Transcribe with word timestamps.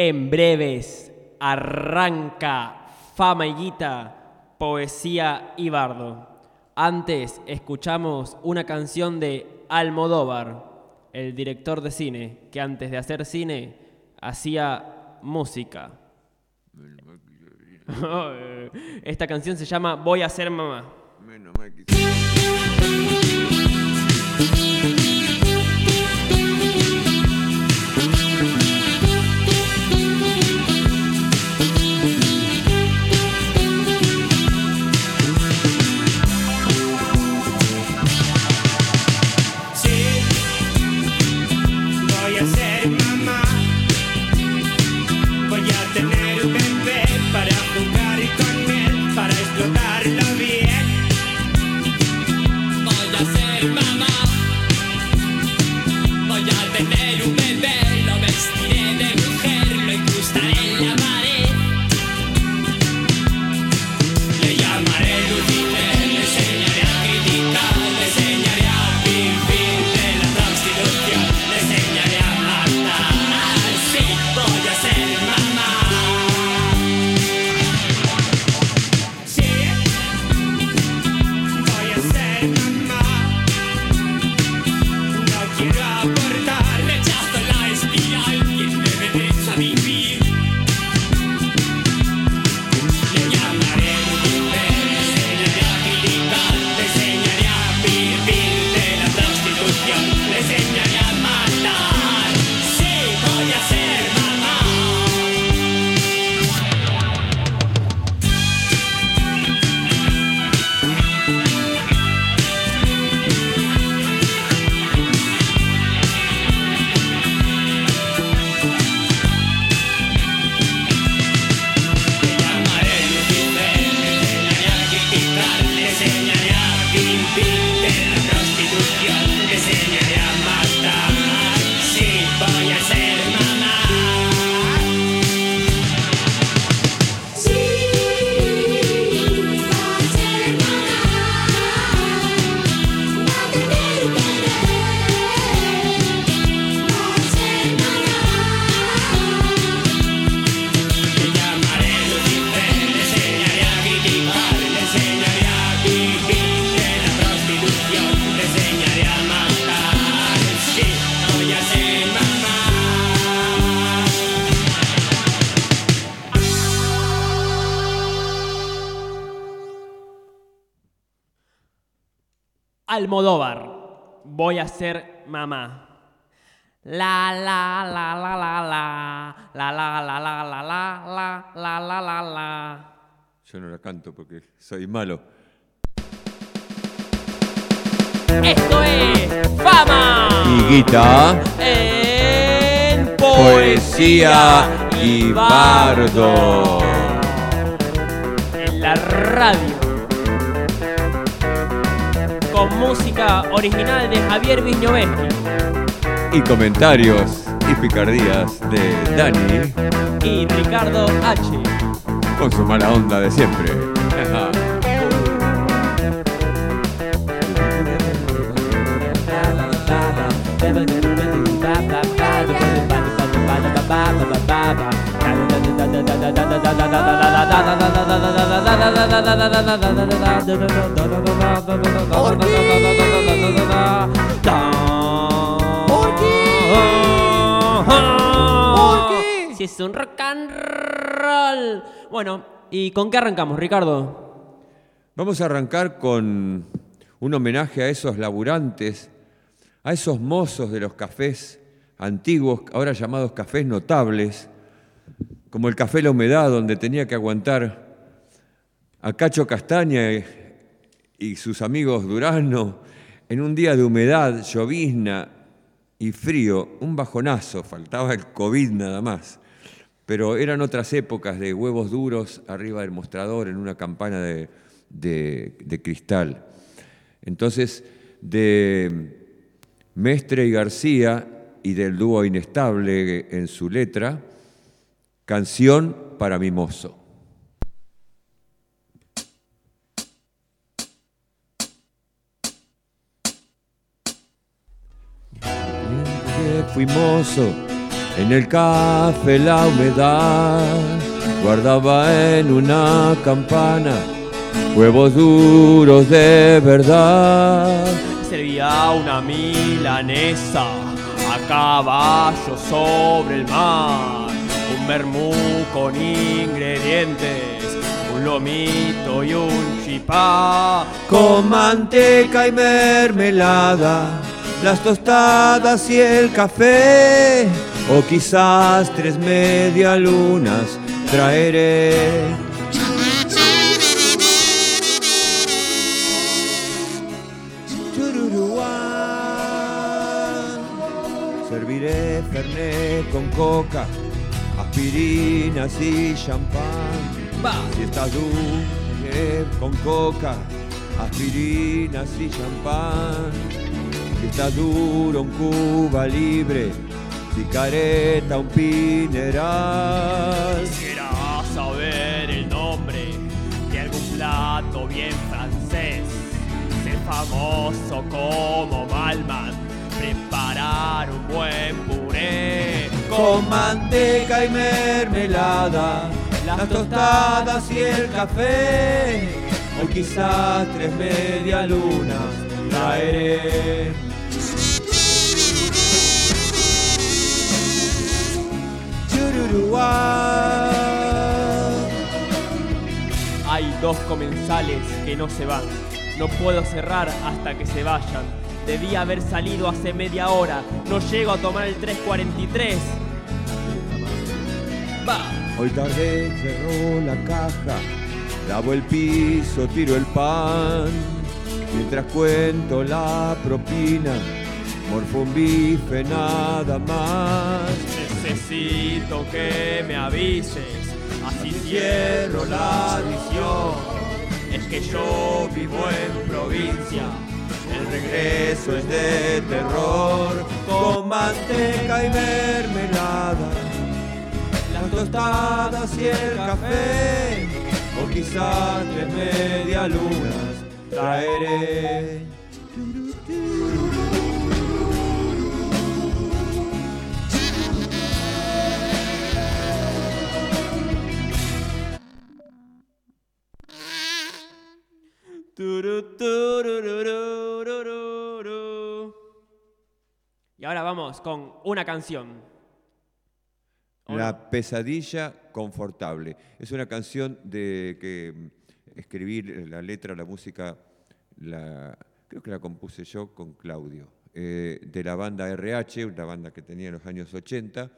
En 0.00 0.30
breves 0.30 1.12
arranca 1.40 2.86
Fama 3.16 3.48
y 3.48 3.54
Guita, 3.54 4.54
Poesía 4.56 5.54
y 5.56 5.70
Bardo. 5.70 6.40
Antes 6.76 7.42
escuchamos 7.48 8.36
una 8.44 8.62
canción 8.62 9.18
de 9.18 9.64
Almodóvar, 9.68 10.62
el 11.12 11.34
director 11.34 11.80
de 11.80 11.90
cine, 11.90 12.38
que 12.52 12.60
antes 12.60 12.92
de 12.92 12.96
hacer 12.96 13.24
cine 13.26 13.76
hacía 14.20 15.18
música. 15.20 15.90
Esta 19.02 19.26
canción 19.26 19.56
se 19.56 19.64
llama 19.64 19.96
Voy 19.96 20.22
a 20.22 20.28
ser 20.28 20.48
mamá. 20.48 20.92
Menos 21.26 21.54
vermelho. 56.78 57.47
Almodóvar, 173.08 173.66
voy 174.22 174.58
a 174.58 174.68
ser 174.68 175.24
mamá. 175.28 175.88
La 176.84 177.32
la 177.32 177.82
la 177.90 178.14
la 178.14 178.36
la 178.36 178.60
la 178.60 179.34
la 179.54 179.72
la 179.72 180.02
la 180.02 180.20
la 180.20 180.20
la 180.20 180.42
la 180.44 180.62
la 181.06 181.52
la 181.54 181.80
la 181.80 182.00
la 182.02 182.22
la 182.22 182.94
Yo 183.46 183.60
no 183.60 183.68
la 183.70 183.78
canto 183.78 184.12
porque 184.14 184.42
soy 184.58 184.86
malo. 184.86 185.22
Esto 188.44 188.82
es 188.82 189.48
Fama 189.56 190.28
Y 190.46 190.62
guita, 190.74 191.40
en 191.60 193.16
poesía 193.16 194.68
y 195.02 195.32
bardo. 195.32 196.80
en 198.52 198.80
la 198.82 198.94
radio 198.96 199.77
con 202.68 202.78
música 202.78 203.42
original 203.52 204.10
de 204.10 204.16
Javier 204.16 204.62
Viñoveschi 204.62 205.28
Y 206.32 206.40
comentarios 206.42 207.44
y 207.70 207.74
picardías 207.74 208.60
de 208.70 209.16
Dani 209.16 209.72
y 210.24 210.46
Ricardo 210.46 211.06
H. 211.24 211.40
con 212.38 212.52
su 212.52 212.64
mala 212.64 212.92
onda 212.92 213.20
de 213.20 213.30
siempre. 213.30 213.72
Si 239.56 239.64
es 239.64 239.80
un 239.80 239.92
rock 239.92 240.20
and 240.20 240.50
roll. 240.50 241.82
Bueno, 242.10 242.44
¿y 242.70 242.92
con 242.92 243.10
qué 243.10 243.18
arrancamos, 243.18 243.58
Ricardo? 243.58 244.28
Vamos 245.16 245.40
a 245.40 245.46
arrancar 245.46 245.98
con 245.98 246.66
un 247.18 247.34
homenaje 247.34 247.82
a 247.82 247.88
esos 247.88 248.18
laburantes, 248.18 249.10
a 249.82 249.92
esos 249.92 250.20
mozos 250.20 250.70
de 250.70 250.78
los 250.78 250.92
cafés 250.92 251.60
antiguos, 251.98 252.60
ahora 252.72 252.92
llamados 252.92 253.32
cafés 253.32 253.66
notables, 253.66 254.48
como 255.50 255.68
el 255.68 255.74
Café 255.76 256.02
La 256.02 256.10
Humedad, 256.10 256.50
donde 256.50 256.76
tenía 256.76 257.06
que 257.06 257.14
aguantar 257.14 257.86
a 259.00 259.12
Cacho 259.12 259.46
Castaña 259.46 260.12
y- 261.18 261.36
sus 261.36 261.62
amigos 261.62 262.04
Durano 262.04 262.80
en 263.28 263.40
un 263.40 263.54
día 263.54 263.76
de 263.76 263.82
humedad, 263.82 264.42
llovizna 264.44 265.28
y 265.98 266.12
frío, 266.12 266.76
un 266.80 266.94
bajonazo, 266.94 267.62
faltaba 267.64 268.14
el 268.14 268.26
COVID 268.26 268.70
nada 268.70 269.02
más. 269.02 269.40
Pero 270.06 270.36
eran 270.36 270.60
otras 270.60 270.92
épocas 270.92 271.38
de 271.38 271.52
huevos 271.52 271.90
duros 271.90 272.42
arriba 272.46 272.82
del 272.82 272.92
mostrador 272.92 273.48
en 273.48 273.56
una 273.56 273.76
campana 273.76 274.22
de- 274.22 274.48
de 274.90 275.82
cristal. 275.82 276.46
Entonces, 277.20 277.84
de 278.20 279.16
Mestre 279.96 280.46
y 280.46 280.50
García 280.50 281.26
y 281.62 281.74
del 281.74 281.96
dúo 281.98 282.24
Inestable 282.24 283.26
en 283.36 283.48
su 283.48 283.68
letra, 283.68 284.22
Canción 285.28 285.94
para 286.18 286.38
mi 286.38 286.50
mozo. 286.50 286.94
fui 296.72 296.86
mozo 296.86 297.52
En 298.16 298.32
el 298.32 298.48
café 298.48 299.38
la 299.38 299.66
humedad 299.66 300.64
guardaba 301.42 302.10
en 302.38 302.50
una 302.50 303.14
campana 303.22 303.96
huevos 304.74 305.14
duros 305.14 306.08
de 306.08 306.58
verdad. 306.64 307.84
Servía 308.26 308.92
una 308.92 309.20
milanesa 309.20 310.64
a 311.30 311.38
caballo 311.46 312.56
sobre 312.56 313.34
el 313.40 313.46
mar. 313.48 314.27
Vermú 314.88 315.32
con 315.74 315.94
ingredientes, 315.94 317.62
un 318.14 318.24
lomito 318.24 319.22
y 319.22 319.34
un 319.34 319.84
chipá. 319.84 320.86
Con 321.10 321.50
manteca 321.50 322.48
y 322.48 322.52
mermelada, 322.52 324.22
las 324.64 324.82
tostadas 324.82 325.90
y 325.90 326.00
el 326.00 326.32
café, 326.32 327.46
o 327.94 328.02
quizás 328.08 328.90
tres 328.96 329.18
medialunas 329.18 330.78
traeré. 331.10 332.48
Serviré 341.50 342.22
fernet 342.32 343.10
con 343.10 343.26
coca, 343.30 343.86
aspirinas 344.68 345.72
y 345.80 346.14
champán. 346.14 347.42
Va. 347.44 347.54
Si 347.74 347.82
estás 347.82 348.12
dulce 348.12 349.44
con 349.58 349.74
coca, 349.78 350.36
aspirinas 351.00 352.08
y 352.18 352.28
champán. 352.28 353.32
Si 354.20 354.26
estás 354.26 354.54
duro, 354.54 355.22
un 355.22 355.30
Cuba 355.30 356.06
libre, 356.06 356.70
si 357.34 357.44
careta, 357.44 358.38
un 358.38 358.48
pineral. 358.48 359.40
Quisiera 360.64 361.42
saber 361.54 362.30
el 362.30 362.48
nombre 362.48 363.14
de 363.70 363.80
algún 363.80 364.02
plato 364.16 364.86
bien 364.86 365.12
francés. 365.30 366.02
Ser 366.84 366.98
famoso 367.06 368.04
como 368.10 368.86
Malman. 368.86 369.52
Preparar 369.98 371.10
un 371.10 371.26
buen 371.28 371.76
puré. 371.86 372.67
Con 373.18 373.48
manteca 373.48 374.44
y 374.44 374.48
mermelada, 374.48 376.08
las 376.46 376.68
tostadas 376.68 377.68
y 377.68 377.78
el 377.80 378.08
café, 378.12 379.28
o 379.82 379.88
quizás 379.88 380.68
tres 380.72 380.92
medialunas 380.94 382.20
traeré. 382.70 383.92
Hay 393.50 393.76
dos 393.82 393.96
comensales 394.06 394.78
que 395.04 395.16
no 395.16 395.28
se 395.28 395.44
van. 395.44 395.64
No 396.20 396.28
puedo 396.28 396.62
cerrar 396.62 397.08
hasta 397.24 397.58
que 397.58 397.66
se 397.66 397.82
vayan. 397.82 398.22
Debía 398.64 399.00
haber 399.00 399.20
salido 399.20 399.68
hace 399.68 399.92
media 399.92 400.28
hora. 400.28 400.62
No 400.88 401.00
llego 401.00 401.32
a 401.32 401.38
tomar 401.38 401.66
el 401.66 401.74
343. 401.74 403.07
Va. 405.08 405.18
Hoy 405.58 405.70
tarde 405.70 406.30
cerró 406.42 407.00
la 407.00 407.16
caja, 407.24 407.78
lavo 408.48 408.72
el 408.72 408.82
piso, 408.82 409.66
tiro 409.68 409.96
el 409.96 410.04
pan, 410.06 410.88
mientras 411.74 412.04
cuento 412.12 412.84
la 412.84 413.36
propina, 413.42 414.12
morfo 414.90 415.20
un 415.20 415.34
bife 415.34 416.04
nada 416.04 416.78
más. 416.78 417.70
Necesito 418.22 419.24
que 419.30 419.84
me 419.86 419.96
avises. 419.96 420.94
Así 421.26 421.50
cierro 421.50 422.44
la 422.44 423.00
visión. 423.08 423.74
Es 424.52 424.64
que 424.66 424.80
yo 424.80 425.48
vivo 425.54 425.84
en 425.88 426.28
provincia. 426.28 427.04
El 427.70 427.86
regreso 427.86 428.76
es 428.76 428.88
de 428.88 429.42
terror, 429.48 430.46
con 430.66 431.08
manteca 431.08 432.04
y 432.04 432.10
mermelada, 432.10 433.50
tostadas 434.98 435.96
y 435.96 436.08
el 436.08 436.36
café, 436.36 437.48
o 438.02 438.08
quizás 438.10 438.84
tres 438.92 439.14
medialunas 439.14 440.64
traeré. 440.90 442.26
Y 460.60 460.64
ahora 460.64 460.82
vamos 460.82 461.20
con 461.20 461.52
una 461.62 461.84
canción. 461.84 462.57
La 464.08 464.50
pesadilla 464.50 465.34
confortable. 465.52 466.36
Es 466.58 466.72
una 466.72 466.86
canción 466.86 467.38
de 467.44 467.98
que 468.00 468.32
mm, 468.34 468.98
escribí 468.98 469.42
la 469.42 469.82
letra, 469.82 470.14
la 470.16 470.24
música, 470.24 470.78
la, 471.40 471.96
creo 472.26 472.42
que 472.42 472.50
la 472.50 472.58
compuse 472.58 473.04
yo 473.04 473.34
con 473.34 473.52
Claudio, 473.52 474.08
eh, 474.32 474.80
de 474.82 475.04
la 475.04 475.14
banda 475.14 475.48
RH, 475.50 476.06
una 476.06 476.24
banda 476.24 476.52
que 476.52 476.62
tenía 476.62 476.88
en 476.88 476.94
los 476.94 477.06
años 477.06 477.34
80. 477.34 477.90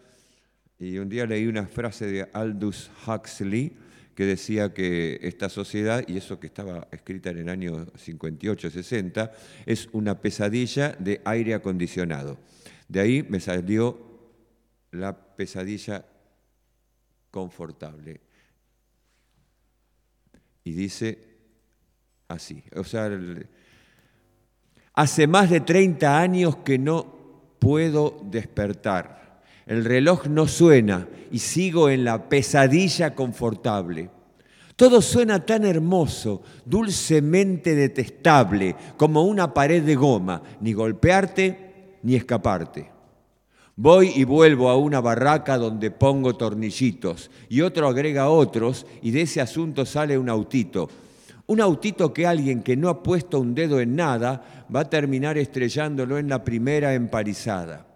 Y 0.81 0.99
un 0.99 1.09
día 1.09 1.27
leí 1.27 1.47
una 1.47 1.67
frase 1.67 2.07
de 2.07 2.29
Aldous 2.33 2.91
Huxley 3.07 3.73
que 4.15 4.25
decía 4.25 4.75
que 4.75 5.21
esta 5.23 5.49
sociedad, 5.49 6.05
y 6.09 6.17
eso 6.17 6.41
que 6.41 6.49
estaba 6.49 6.89
escrita 6.91 7.31
en 7.31 7.39
el 7.39 7.49
año 7.49 7.87
58-60, 7.87 9.31
es 9.65 9.89
una 9.93 10.21
pesadilla 10.21 10.97
de 10.99 11.21
aire 11.25 11.55
acondicionado. 11.55 12.39
De 12.89 13.01
ahí 13.01 13.23
me 13.29 13.39
salió 13.39 14.10
la 14.93 15.17
pesadilla 15.17 16.05
confortable. 17.31 18.21
Y 20.65 20.73
dice 20.73 21.19
así, 22.29 22.63
o 22.77 22.85
sea, 22.85 23.11
hace 24.95 25.27
más 25.27 25.51
de 25.51 25.61
30 25.61 26.19
años 26.19 26.57
que 26.57 26.79
no 26.79 27.57
puedo 27.59 28.21
despertar. 28.25 29.43
El 29.67 29.85
reloj 29.85 30.27
no 30.27 30.49
suena 30.49 31.09
y 31.31 31.39
sigo 31.39 31.89
en 31.89 32.05
la 32.05 32.29
pesadilla 32.29 33.15
confortable. 33.15 34.11
Todo 34.75 35.03
suena 35.03 35.45
tan 35.45 35.65
hermoso, 35.65 36.43
dulcemente 36.65 37.75
detestable, 37.75 38.75
como 38.97 39.25
una 39.25 39.53
pared 39.53 39.83
de 39.83 39.95
goma, 39.95 40.43
ni 40.61 40.73
golpearte 40.73 41.99
ni 42.03 42.17
escaparte. 42.17 43.00
Voy 43.83 44.13
y 44.15 44.25
vuelvo 44.25 44.69
a 44.69 44.77
una 44.77 45.01
barraca 45.01 45.57
donde 45.57 45.91
pongo 45.91 46.37
tornillitos 46.37 47.31
y 47.49 47.63
otro 47.63 47.89
agrega 47.89 48.29
otros 48.29 48.85
y 49.01 49.11
de 49.11 49.23
ese 49.23 49.41
asunto 49.41 49.87
sale 49.87 50.19
un 50.19 50.29
autito. 50.29 50.87
Un 51.47 51.63
autito 51.63 52.13
que 52.13 52.27
alguien 52.27 52.63
que 52.63 52.77
no 52.77 52.91
ha 52.91 53.03
puesto 53.03 53.41
un 53.41 53.55
dedo 53.55 53.81
en 53.81 53.97
nada 53.97 54.67
va 54.77 54.81
a 54.81 54.91
terminar 54.91 55.39
estrellándolo 55.39 56.19
en 56.19 56.29
la 56.29 56.45
primera 56.45 56.93
emparizada. 56.93 57.87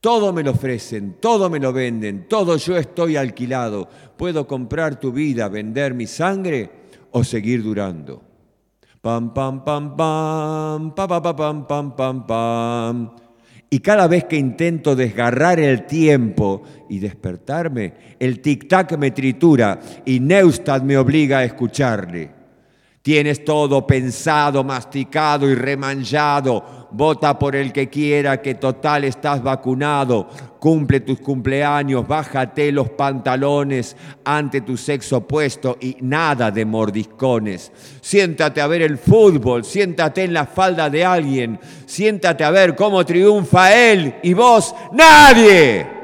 Todo 0.00 0.32
me 0.32 0.42
lo 0.42 0.52
ofrecen, 0.52 1.16
todo 1.20 1.50
me 1.50 1.60
lo 1.60 1.70
venden, 1.70 2.28
todo 2.28 2.56
yo 2.56 2.74
estoy 2.78 3.16
alquilado. 3.16 3.90
Puedo 4.16 4.46
comprar 4.46 4.98
tu 4.98 5.12
vida, 5.12 5.50
vender 5.50 5.92
mi 5.92 6.06
sangre 6.06 6.70
o 7.10 7.22
seguir 7.22 7.62
durando. 7.62 8.22
Pam, 9.02 9.34
pam, 9.34 9.62
pam, 9.62 9.94
pam, 9.98 10.94
pa, 10.94 11.06
pa, 11.06 11.20
pa, 11.20 11.36
pam, 11.36 11.66
pam, 11.66 11.94
pam, 11.94 12.26
pam. 12.26 13.25
Y 13.68 13.80
cada 13.80 14.06
vez 14.06 14.24
que 14.24 14.36
intento 14.36 14.94
desgarrar 14.94 15.58
el 15.58 15.86
tiempo 15.86 16.62
y 16.88 17.00
despertarme, 17.00 17.94
el 18.20 18.40
tic-tac 18.40 18.96
me 18.96 19.10
tritura 19.10 19.80
y 20.04 20.20
Neustadt 20.20 20.84
me 20.84 20.96
obliga 20.96 21.38
a 21.38 21.44
escucharle. 21.44 22.35
Tienes 23.06 23.44
todo 23.44 23.86
pensado, 23.86 24.64
masticado 24.64 25.48
y 25.48 25.54
remanchado. 25.54 26.88
Vota 26.90 27.38
por 27.38 27.54
el 27.54 27.72
que 27.72 27.88
quiera, 27.88 28.42
que 28.42 28.56
total 28.56 29.04
estás 29.04 29.40
vacunado. 29.40 30.28
Cumple 30.58 30.98
tus 30.98 31.20
cumpleaños, 31.20 32.04
bájate 32.08 32.72
los 32.72 32.90
pantalones 32.90 33.96
ante 34.24 34.62
tu 34.62 34.76
sexo 34.76 35.18
opuesto 35.18 35.78
y 35.80 35.98
nada 36.00 36.50
de 36.50 36.64
mordiscones. 36.64 37.70
Siéntate 38.00 38.60
a 38.60 38.66
ver 38.66 38.82
el 38.82 38.98
fútbol, 38.98 39.64
siéntate 39.64 40.24
en 40.24 40.34
la 40.34 40.44
falda 40.44 40.90
de 40.90 41.04
alguien, 41.04 41.60
siéntate 41.86 42.42
a 42.42 42.50
ver 42.50 42.74
cómo 42.74 43.06
triunfa 43.06 43.72
él 43.72 44.16
y 44.24 44.34
vos, 44.34 44.74
nadie. 44.92 45.95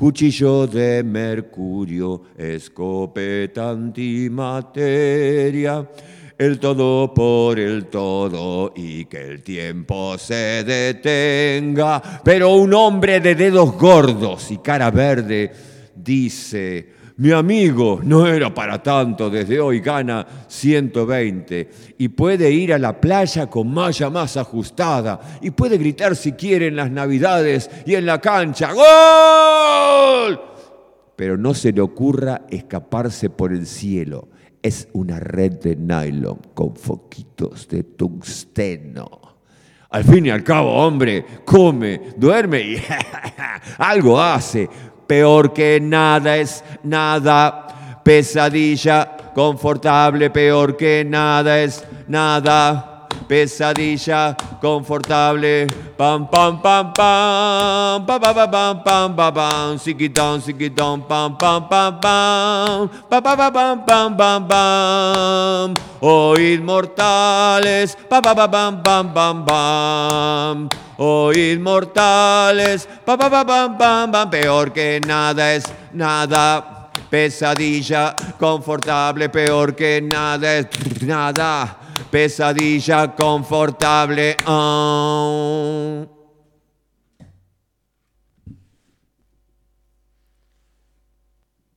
Cuchillo 0.00 0.68
de 0.68 1.02
mercurio, 1.02 2.22
escopeta 2.36 3.70
antimateria, 3.70 5.90
el 6.38 6.60
todo 6.60 7.12
por 7.12 7.58
el 7.58 7.86
todo 7.86 8.72
y 8.76 9.06
que 9.06 9.20
el 9.20 9.42
tiempo 9.42 10.16
se 10.16 10.62
detenga. 10.62 12.00
Pero 12.22 12.54
un 12.54 12.72
hombre 12.74 13.18
de 13.18 13.34
dedos 13.34 13.72
gordos 13.72 14.52
y 14.52 14.58
cara 14.58 14.92
verde 14.92 15.50
dice, 15.96 16.92
mi 17.18 17.32
amigo 17.32 18.00
no 18.04 18.28
era 18.28 18.54
para 18.54 18.80
tanto, 18.80 19.28
desde 19.28 19.58
hoy 19.58 19.80
gana 19.80 20.24
120 20.46 21.68
y 21.98 22.08
puede 22.10 22.48
ir 22.52 22.72
a 22.72 22.78
la 22.78 23.00
playa 23.00 23.48
con 23.48 23.74
malla 23.74 24.08
más 24.08 24.36
ajustada 24.36 25.18
y 25.42 25.50
puede 25.50 25.78
gritar 25.78 26.14
si 26.14 26.34
quiere 26.34 26.68
en 26.68 26.76
las 26.76 26.92
navidades 26.92 27.68
y 27.84 27.96
en 27.96 28.06
la 28.06 28.20
cancha, 28.20 28.72
¡Gol! 28.72 30.40
Pero 31.16 31.36
no 31.36 31.54
se 31.54 31.72
le 31.72 31.80
ocurra 31.80 32.42
escaparse 32.48 33.30
por 33.30 33.52
el 33.52 33.66
cielo. 33.66 34.28
Es 34.62 34.88
una 34.92 35.18
red 35.18 35.54
de 35.54 35.74
nylon 35.74 36.38
con 36.54 36.76
foquitos 36.76 37.66
de 37.66 37.82
tungsteno. 37.82 39.10
Al 39.90 40.04
fin 40.04 40.26
y 40.26 40.30
al 40.30 40.44
cabo, 40.44 40.72
hombre, 40.72 41.24
come, 41.44 42.12
duerme 42.16 42.60
y 42.60 42.76
algo 43.78 44.20
hace. 44.20 44.68
Peor 45.08 45.54
que 45.54 45.80
nada 45.80 46.36
es 46.36 46.62
nada. 46.84 47.66
Pesadilla 48.04 49.16
confortable, 49.34 50.28
peor 50.28 50.76
que 50.76 51.02
nada 51.02 51.58
es 51.60 51.82
nada. 52.06 53.06
Pesadilla 53.26 54.36
confortable. 54.60 55.66
Pam, 55.96 56.28
pam, 56.28 56.60
pam, 56.60 56.92
pam. 56.92 58.06
Pa, 58.06 58.18
pa, 58.18 58.34
pa, 58.34 58.46
pam, 58.46 58.82
pam, 58.84 59.16
pam, 59.16 59.32
pam. 59.34 59.78
Siquitón, 59.78 60.40
siquitón, 60.40 61.02
pam, 61.08 61.36
pam, 61.36 61.68
pam, 61.68 62.00
pam. 62.00 62.88
Pa, 63.08 63.20
pa, 63.20 63.36
pa, 63.36 63.50
pam, 63.50 63.84
pam, 63.84 64.16
pam, 64.16 64.46
pam. 64.46 65.74
Oíd 66.00 66.60
mortales. 66.60 67.96
Pa, 68.08 68.20
pa, 68.20 68.34
pa, 68.34 68.46
pam, 68.46 68.82
pam, 68.82 69.12
pam, 69.12 69.44
pam. 70.48 70.68
Oíd 70.98 71.60
mortales. 71.60 72.88
Pa, 73.04 73.16
pa, 73.16 73.30
pa, 73.30 73.44
pam, 73.44 73.78
pam, 73.78 74.10
pam. 74.10 74.30
Peor 74.30 74.72
que 74.72 75.00
nada 75.00 75.54
es 75.54 75.64
nada. 75.92 76.90
Pesadilla 77.10 78.14
confortable, 78.38 79.28
peor 79.28 79.74
que 79.74 80.00
nada 80.00 80.58
es 80.58 80.68
nada. 81.02 81.78
Pesadilla 82.10 83.14
confortable. 83.14 84.36
ah. 84.46 86.04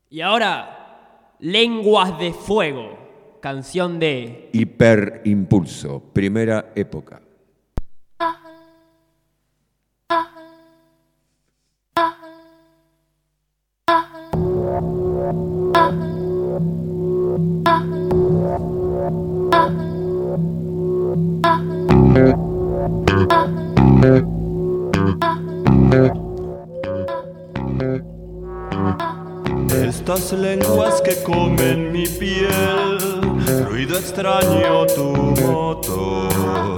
Y 0.09 0.19
ahora, 0.19 1.37
Lenguas 1.39 2.19
de 2.19 2.33
Fuego, 2.33 3.39
canción 3.41 3.97
de 3.97 4.49
Hiperimpulso, 4.51 6.01
primera 6.13 6.73
época. 6.75 7.21
Estas 29.87 30.33
lenguas 30.33 31.01
que 31.01 31.23
comen 31.23 31.93
mi 31.93 32.05
piel, 32.07 32.97
ruido 33.65 33.97
extraño 33.97 34.85
tu 34.87 35.13
motor, 35.41 36.77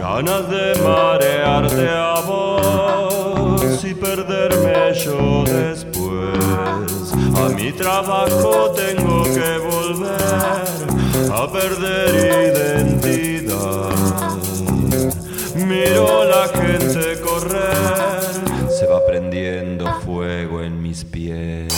ganas 0.00 0.50
de 0.50 0.74
marearte 0.82 1.88
a 1.88 2.20
vos 2.26 3.84
y 3.84 3.94
perderme 3.94 4.94
yo 4.94 5.44
después. 5.44 7.14
A 7.36 7.48
mi 7.54 7.70
trabajo 7.70 8.72
tengo 8.72 9.22
que 9.22 9.58
volver 9.58 10.96
a 11.32 11.46
perder 11.52 12.54
identidad. 12.56 13.95
Miro 15.66 16.24
la 16.24 16.46
gente 16.46 17.20
correr, 17.22 18.70
se 18.70 18.86
va 18.86 19.04
prendiendo 19.04 19.84
fuego 20.04 20.62
en 20.62 20.80
mis 20.80 21.04
pies. 21.04 21.75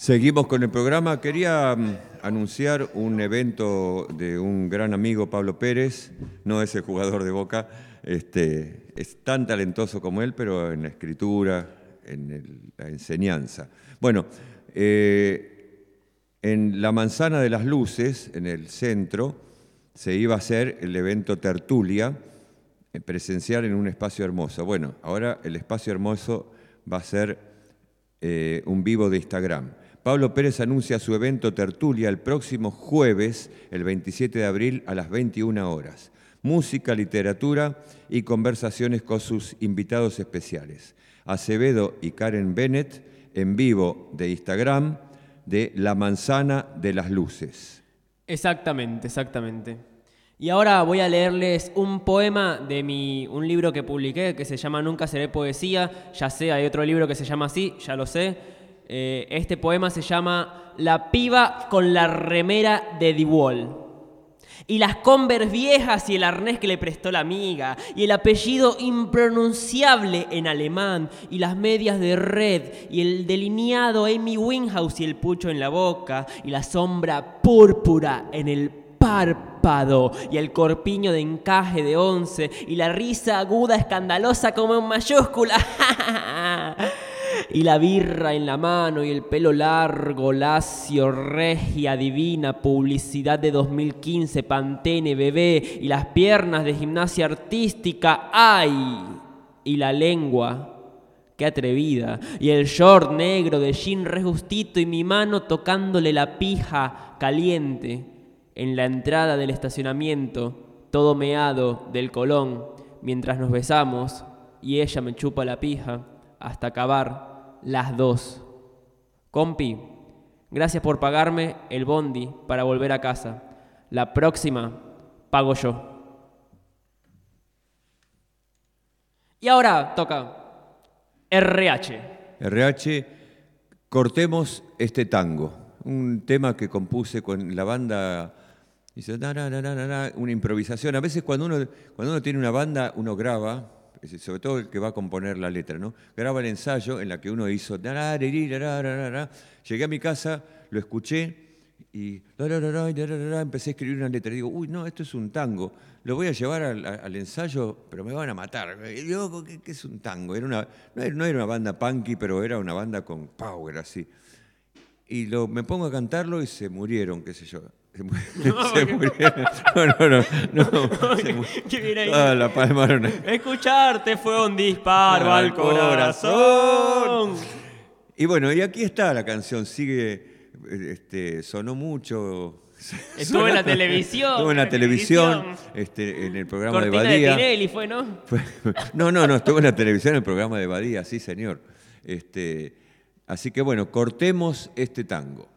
Seguimos 0.00 0.46
con 0.46 0.62
el 0.62 0.70
programa. 0.70 1.20
Quería 1.20 1.76
mm, 1.76 1.98
anunciar 2.22 2.88
un 2.94 3.20
evento 3.20 4.08
de 4.14 4.38
un 4.38 4.70
gran 4.70 4.94
amigo, 4.94 5.28
Pablo 5.28 5.58
Pérez, 5.58 6.12
no 6.44 6.62
es 6.62 6.74
el 6.74 6.80
jugador 6.80 7.22
de 7.22 7.30
Boca, 7.30 7.68
este, 8.02 8.86
es 8.96 9.22
tan 9.22 9.46
talentoso 9.46 10.00
como 10.00 10.22
él, 10.22 10.32
pero 10.32 10.72
en 10.72 10.84
la 10.84 10.88
escritura, 10.88 12.00
en 12.06 12.72
la 12.78 12.88
enseñanza. 12.88 13.68
Bueno, 14.00 14.24
eh, 14.74 15.84
en 16.40 16.80
la 16.80 16.92
Manzana 16.92 17.42
de 17.42 17.50
las 17.50 17.66
Luces, 17.66 18.30
en 18.32 18.46
el 18.46 18.68
centro, 18.68 19.36
se 19.94 20.14
iba 20.14 20.34
a 20.34 20.38
hacer 20.38 20.78
el 20.80 20.96
evento 20.96 21.36
Tertulia, 21.36 22.16
eh, 22.94 23.00
presencial 23.00 23.66
en 23.66 23.74
un 23.74 23.86
espacio 23.86 24.24
hermoso. 24.24 24.64
Bueno, 24.64 24.94
ahora 25.02 25.42
el 25.44 25.56
espacio 25.56 25.92
hermoso 25.92 26.50
va 26.90 26.96
a 26.96 27.02
ser 27.02 27.38
eh, 28.22 28.62
un 28.64 28.82
vivo 28.82 29.10
de 29.10 29.18
Instagram. 29.18 29.72
Pablo 30.02 30.32
Pérez 30.32 30.60
anuncia 30.60 30.98
su 30.98 31.14
evento 31.14 31.52
Tertulia 31.52 32.08
el 32.08 32.18
próximo 32.18 32.70
jueves, 32.70 33.50
el 33.70 33.84
27 33.84 34.38
de 34.38 34.46
abril, 34.46 34.82
a 34.86 34.94
las 34.94 35.10
21 35.10 35.70
horas. 35.70 36.10
Música, 36.40 36.94
literatura 36.94 37.78
y 38.08 38.22
conversaciones 38.22 39.02
con 39.02 39.20
sus 39.20 39.56
invitados 39.60 40.18
especiales. 40.18 40.94
Acevedo 41.26 41.96
y 42.00 42.12
Karen 42.12 42.54
Bennett, 42.54 43.04
en 43.34 43.56
vivo 43.56 44.10
de 44.14 44.30
Instagram, 44.30 44.96
de 45.44 45.70
La 45.76 45.94
Manzana 45.94 46.66
de 46.76 46.94
las 46.94 47.10
Luces. 47.10 47.82
Exactamente, 48.26 49.08
exactamente. 49.08 49.76
Y 50.38 50.48
ahora 50.48 50.82
voy 50.82 51.00
a 51.00 51.08
leerles 51.10 51.70
un 51.74 52.00
poema 52.00 52.56
de 52.56 52.82
mi, 52.82 53.26
un 53.26 53.46
libro 53.46 53.70
que 53.70 53.82
publiqué 53.82 54.34
que 54.34 54.46
se 54.46 54.56
llama 54.56 54.80
Nunca 54.80 55.06
seré 55.06 55.28
poesía. 55.28 56.10
Ya 56.14 56.30
sé, 56.30 56.52
hay 56.52 56.64
otro 56.64 56.82
libro 56.86 57.06
que 57.06 57.14
se 57.14 57.26
llama 57.26 57.44
así, 57.44 57.74
ya 57.84 57.94
lo 57.96 58.06
sé. 58.06 58.59
Eh, 58.92 59.28
este 59.30 59.56
poema 59.56 59.88
se 59.88 60.02
llama 60.02 60.72
La 60.76 61.12
piba 61.12 61.68
con 61.70 61.94
la 61.94 62.08
remera 62.08 62.96
de 62.98 63.14
The 63.14 63.24
Wall. 63.24 63.76
Y 64.66 64.78
las 64.78 64.96
Converse 64.96 65.46
viejas 65.48 66.10
y 66.10 66.16
el 66.16 66.24
arnés 66.24 66.58
que 66.58 66.66
le 66.66 66.76
prestó 66.76 67.12
la 67.12 67.20
amiga, 67.20 67.76
y 67.94 68.02
el 68.02 68.10
apellido 68.10 68.76
impronunciable 68.80 70.26
en 70.32 70.48
alemán, 70.48 71.08
y 71.30 71.38
las 71.38 71.56
medias 71.56 72.00
de 72.00 72.16
red, 72.16 72.62
y 72.90 73.00
el 73.00 73.28
delineado 73.28 74.06
Amy 74.06 74.36
Winhouse 74.36 74.98
y 74.98 75.04
el 75.04 75.14
pucho 75.14 75.50
en 75.50 75.60
la 75.60 75.68
boca, 75.68 76.26
y 76.42 76.50
la 76.50 76.64
sombra 76.64 77.40
púrpura 77.40 78.26
en 78.32 78.48
el 78.48 78.70
párpado, 78.70 80.10
y 80.32 80.36
el 80.36 80.52
corpiño 80.52 81.12
de 81.12 81.20
encaje 81.20 81.84
de 81.84 81.96
once, 81.96 82.50
y 82.66 82.74
la 82.74 82.88
risa 82.88 83.38
aguda 83.38 83.76
escandalosa 83.76 84.52
como 84.52 84.74
en 84.74 84.84
mayúscula. 84.88 85.54
Y 87.52 87.62
la 87.62 87.78
birra 87.78 88.34
en 88.34 88.46
la 88.46 88.56
mano 88.56 89.02
y 89.02 89.10
el 89.10 89.22
pelo 89.22 89.52
largo, 89.52 90.32
lacio, 90.32 91.10
regia, 91.10 91.96
divina, 91.96 92.60
publicidad 92.60 93.38
de 93.38 93.50
2015, 93.50 94.42
Pantene, 94.44 95.14
bebé, 95.14 95.78
y 95.80 95.88
las 95.88 96.06
piernas 96.06 96.64
de 96.64 96.74
gimnasia 96.74 97.24
artística, 97.24 98.30
¡ay! 98.32 98.72
Y 99.64 99.76
la 99.76 99.92
lengua, 99.92 100.80
qué 101.36 101.46
atrevida, 101.46 102.20
y 102.38 102.50
el 102.50 102.66
short 102.66 103.12
negro 103.12 103.58
de 103.58 103.72
jean 103.72 104.04
re 104.04 104.22
justito 104.22 104.78
y 104.78 104.86
mi 104.86 105.04
mano 105.04 105.42
tocándole 105.42 106.12
la 106.12 106.38
pija 106.38 107.16
caliente 107.18 108.04
en 108.54 108.76
la 108.76 108.84
entrada 108.84 109.36
del 109.36 109.50
estacionamiento, 109.50 110.86
todo 110.90 111.14
meado 111.14 111.88
del 111.92 112.10
colón, 112.10 112.64
mientras 113.02 113.38
nos 113.38 113.50
besamos 113.50 114.24
y 114.62 114.80
ella 114.80 115.00
me 115.00 115.14
chupa 115.14 115.44
la 115.44 115.60
pija 115.60 116.06
hasta 116.38 116.68
acabar 116.68 117.29
las 117.62 117.96
dos. 117.96 118.42
Compi, 119.30 119.78
gracias 120.50 120.82
por 120.82 121.00
pagarme 121.00 121.56
el 121.70 121.84
bondi 121.84 122.30
para 122.46 122.64
volver 122.64 122.92
a 122.92 123.00
casa. 123.00 123.42
La 123.90 124.12
próxima 124.12 124.72
pago 125.30 125.54
yo. 125.54 125.90
Y 129.40 129.48
ahora 129.48 129.94
toca 129.94 130.36
RH. 131.30 132.36
RH, 132.40 133.06
cortemos 133.88 134.62
este 134.78 135.06
tango, 135.06 135.52
un 135.84 136.26
tema 136.26 136.56
que 136.56 136.68
compuse 136.68 137.22
con 137.22 137.54
la 137.54 137.64
banda, 137.64 138.34
dice, 138.94 139.16
na, 139.16 139.32
na, 139.32 139.48
na, 139.48 139.62
na, 139.62 139.74
na, 139.74 139.86
na, 139.86 140.12
una 140.16 140.32
improvisación. 140.32 140.94
A 140.96 141.00
veces 141.00 141.22
cuando 141.22 141.46
uno, 141.46 141.66
cuando 141.96 142.12
uno 142.12 142.22
tiene 142.22 142.38
una 142.38 142.50
banda, 142.50 142.92
uno 142.96 143.16
graba, 143.16 143.79
sobre 144.18 144.40
todo 144.40 144.58
el 144.58 144.68
que 144.68 144.78
va 144.78 144.88
a 144.88 144.92
componer 144.92 145.38
la 145.38 145.50
letra, 145.50 145.78
¿no? 145.78 145.94
Graba 146.16 146.40
el 146.40 146.46
ensayo 146.46 147.00
en 147.00 147.08
la 147.08 147.20
que 147.20 147.30
uno 147.30 147.48
hizo, 147.48 147.76
llegué 147.76 149.84
a 149.84 149.88
mi 149.88 149.98
casa, 149.98 150.44
lo 150.70 150.78
escuché 150.78 151.36
y 151.92 152.22
empecé 153.40 153.70
a 153.70 153.72
escribir 153.72 153.96
una 153.96 154.08
letra. 154.08 154.32
Digo, 154.32 154.48
uy, 154.48 154.68
no, 154.68 154.86
esto 154.86 155.02
es 155.02 155.14
un 155.14 155.30
tango. 155.30 155.72
Lo 156.04 156.14
voy 156.14 156.28
a 156.28 156.32
llevar 156.32 156.62
al, 156.62 157.16
ensayo, 157.16 157.76
pero 157.90 158.04
me 158.04 158.12
van 158.12 158.30
a 158.30 158.34
matar. 158.34 158.80
Digo, 158.82 159.44
¿qué, 159.44 159.60
es 159.66 159.84
un 159.84 160.00
tango? 160.00 160.36
Era 160.36 160.46
una, 160.46 160.68
no, 160.94 161.24
era, 161.24 161.36
una 161.36 161.46
banda 161.46 161.78
punky, 161.78 162.16
pero 162.16 162.42
era 162.42 162.58
una 162.58 162.72
banda 162.72 163.04
con 163.04 163.28
power, 163.28 163.78
así. 163.78 164.06
Y 165.08 165.26
me 165.26 165.64
pongo 165.64 165.86
a 165.86 165.90
cantarlo 165.90 166.40
y 166.40 166.46
se 166.46 166.68
murieron, 166.68 167.22
qué 167.22 167.34
sé 167.34 167.44
yo. 167.44 167.62
Se, 167.94 168.02
mu- 168.04 168.12
se 168.74 168.86
murieron. 168.86 169.44
No, 169.74 169.86
no, 169.86 170.08
no. 170.08 170.24
no 170.52 171.16
se 171.22 171.32
mu- 171.32 171.44
¿Qué 171.68 171.80
viene 171.80 172.00
ahí? 172.02 172.10
Ah, 172.12 172.34
la 172.34 172.52
palmaron. 172.52 173.06
Escucharte 173.26 174.16
fue 174.16 174.46
un 174.46 174.56
disparo 174.56 175.32
Al 175.32 175.46
al 175.46 175.54
corazón. 175.54 177.36
Y 178.16 178.26
bueno, 178.26 178.52
y 178.52 178.60
aquí 178.60 178.82
está 178.84 179.12
la 179.14 179.24
canción, 179.24 179.64
sigue, 179.66 180.50
este, 180.70 181.42
sonó 181.42 181.74
mucho. 181.74 182.64
Estuvo 183.18 183.46
en 183.46 183.54
la 183.54 183.62
televisión, 183.64 184.32
Estuvo 184.32 184.50
en 184.52 184.56
la 184.56 184.68
televisión, 184.68 185.40
televisión. 185.42 185.70
este, 185.74 186.26
en 186.26 186.36
el 186.36 186.46
programa 186.46 186.78
Cortina 186.80 187.02
de 187.02 187.08
de, 187.08 187.14
Badía. 187.28 187.36
Tinelli 187.36 187.68
fue, 187.68 187.86
¿no? 187.86 188.02
No, 188.94 189.12
no, 189.12 189.26
no, 189.26 189.36
estuvo 189.36 189.58
en 189.58 189.64
la 189.64 189.74
televisión 189.74 190.12
en 190.14 190.18
el 190.18 190.22
programa 190.22 190.58
de 190.58 190.66
Badía, 190.66 191.04
sí, 191.04 191.20
señor. 191.20 191.60
Este, 192.04 192.76
así 193.26 193.50
que 193.50 193.60
bueno, 193.60 193.90
cortemos 193.90 194.70
este 194.76 195.04
tango. 195.04 195.48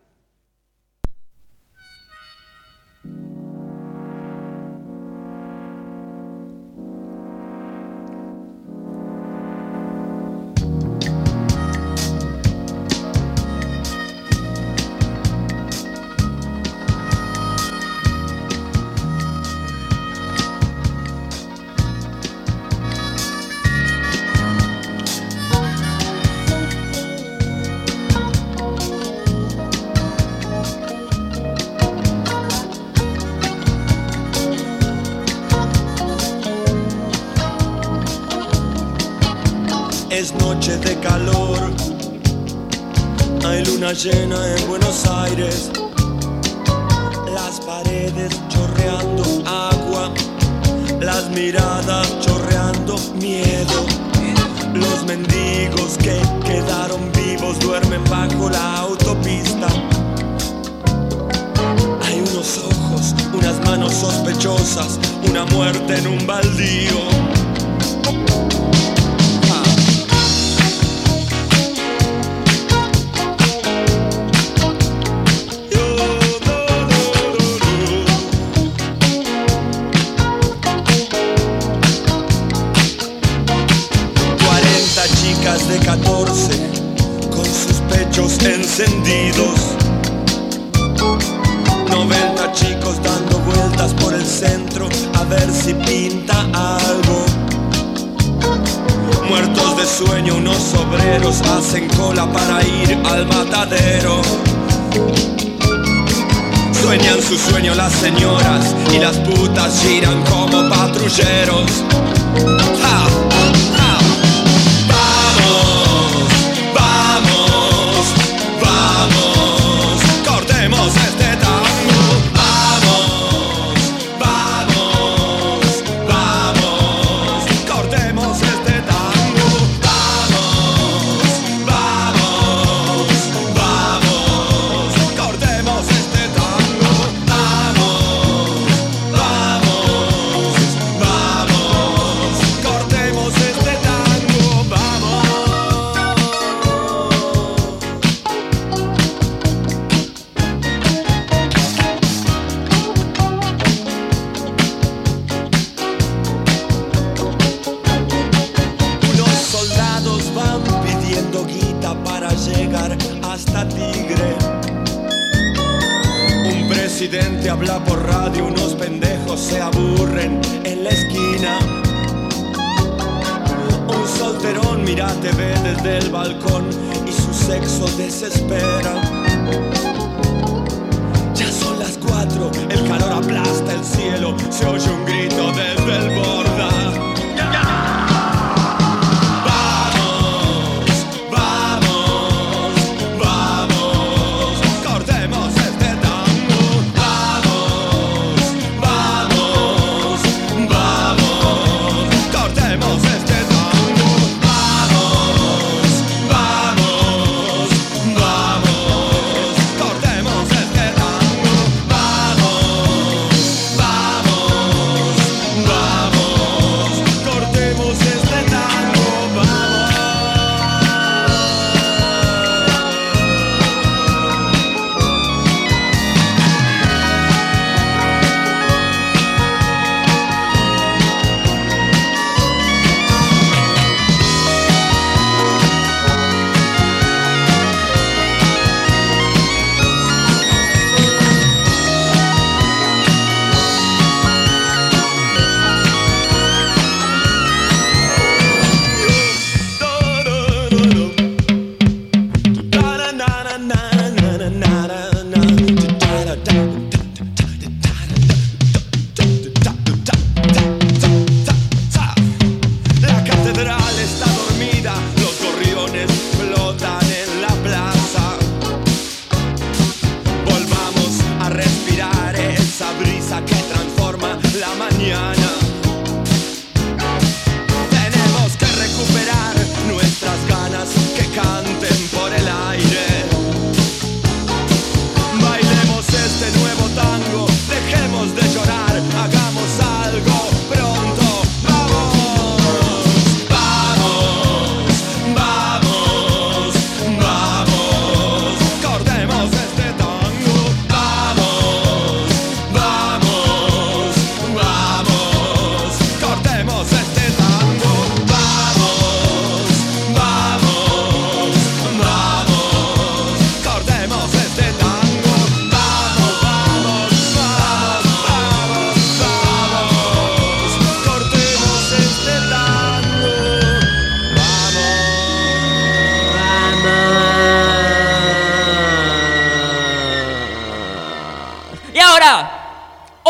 Thank 3.04 3.16
you. 3.16 3.33
Es 40.54 40.58
noche 40.58 40.78
de 40.78 41.00
calor, 41.00 41.58
hay 43.44 43.66
luna 43.66 43.92
llena 43.92 44.56
en 44.56 44.68
Buenos 44.68 45.04
Aires, 45.08 45.72
las 47.34 47.60
paredes 47.62 48.40
chorreando 48.50 49.24
agua, 49.48 50.14
las 51.02 51.28
miradas 51.32 52.08
chorreando 52.20 53.00
miedo. 53.20 53.88
Los 54.76 55.04
mendigos 55.08 55.98
que 55.98 56.22
quedaron 56.46 57.12
vivos 57.14 57.60
duermen 57.60 58.04
bajo 58.04 58.48
la 58.48 58.78
autopista. 58.78 59.68
Hay 62.06 62.20
unos 62.32 62.60
ojos, 62.60 63.16
unas 63.34 63.60
manos 63.66 63.92
sospechosas, 63.92 65.00
una 65.28 65.46
muerte 65.46 65.98
en 65.98 66.08
un 66.08 66.28
baldío. 66.28 67.43
Obreros 100.74 101.42
hacen 101.42 101.88
cola 101.90 102.32
para 102.32 102.62
ir 102.64 102.98
al 103.06 103.28
matadero. 103.28 104.22
Sueñan 106.82 107.22
su 107.22 107.38
sueño 107.38 107.74
las 107.76 107.94
señoras 107.94 108.76
y 108.94 109.00
las 109.00 109.18
putas 109.18 109.82
giran 109.82 110.22
como 110.24 110.70
patrulleros. 110.70 111.84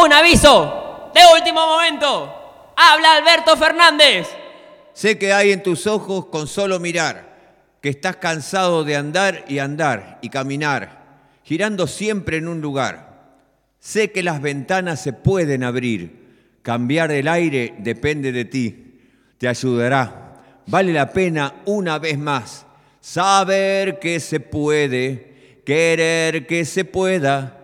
Un 0.04 0.12
aviso 0.12 1.12
de 1.13 1.22
último 1.34 1.66
momento. 1.66 2.74
Habla 2.76 3.16
Alberto 3.16 3.56
Fernández. 3.56 4.28
Sé 4.94 5.18
que 5.18 5.32
hay 5.32 5.52
en 5.52 5.63
tus 5.63 5.88
ojos 5.88 6.26
con 6.26 6.48
solo 6.48 6.80
mirar, 6.80 7.78
que 7.82 7.89
estás 7.89 8.18
cansado 8.18 8.84
de 8.84 8.98
andar 8.98 9.46
y 9.48 9.60
andar 9.60 10.20
y 10.22 10.30
caminar, 10.30 11.04
girando 11.44 11.88
siempre 11.88 12.38
en 12.38 12.48
un 12.48 12.60
lugar. 12.60 13.13
Sé 13.80 14.12
que 14.12 14.24
las 14.24 14.42
ventanas 14.42 15.02
se 15.02 15.13
pueden 15.13 15.63
abrir, 15.63 16.60
cambiar 16.62 17.12
el 17.12 17.28
aire 17.28 17.76
depende 17.78 18.32
de 18.32 18.46
ti, 18.46 19.00
te 19.38 19.48
ayudará. 19.48 20.42
Vale 20.68 20.92
la 20.94 21.12
pena 21.12 21.56
una 21.66 21.98
vez 21.98 22.18
más 22.18 22.66
saber 23.00 24.00
que 24.00 24.20
se 24.20 24.39
puede, 24.39 25.62
querer 25.66 26.46
que 26.46 26.66
se 26.66 26.86
pueda, 26.86 27.62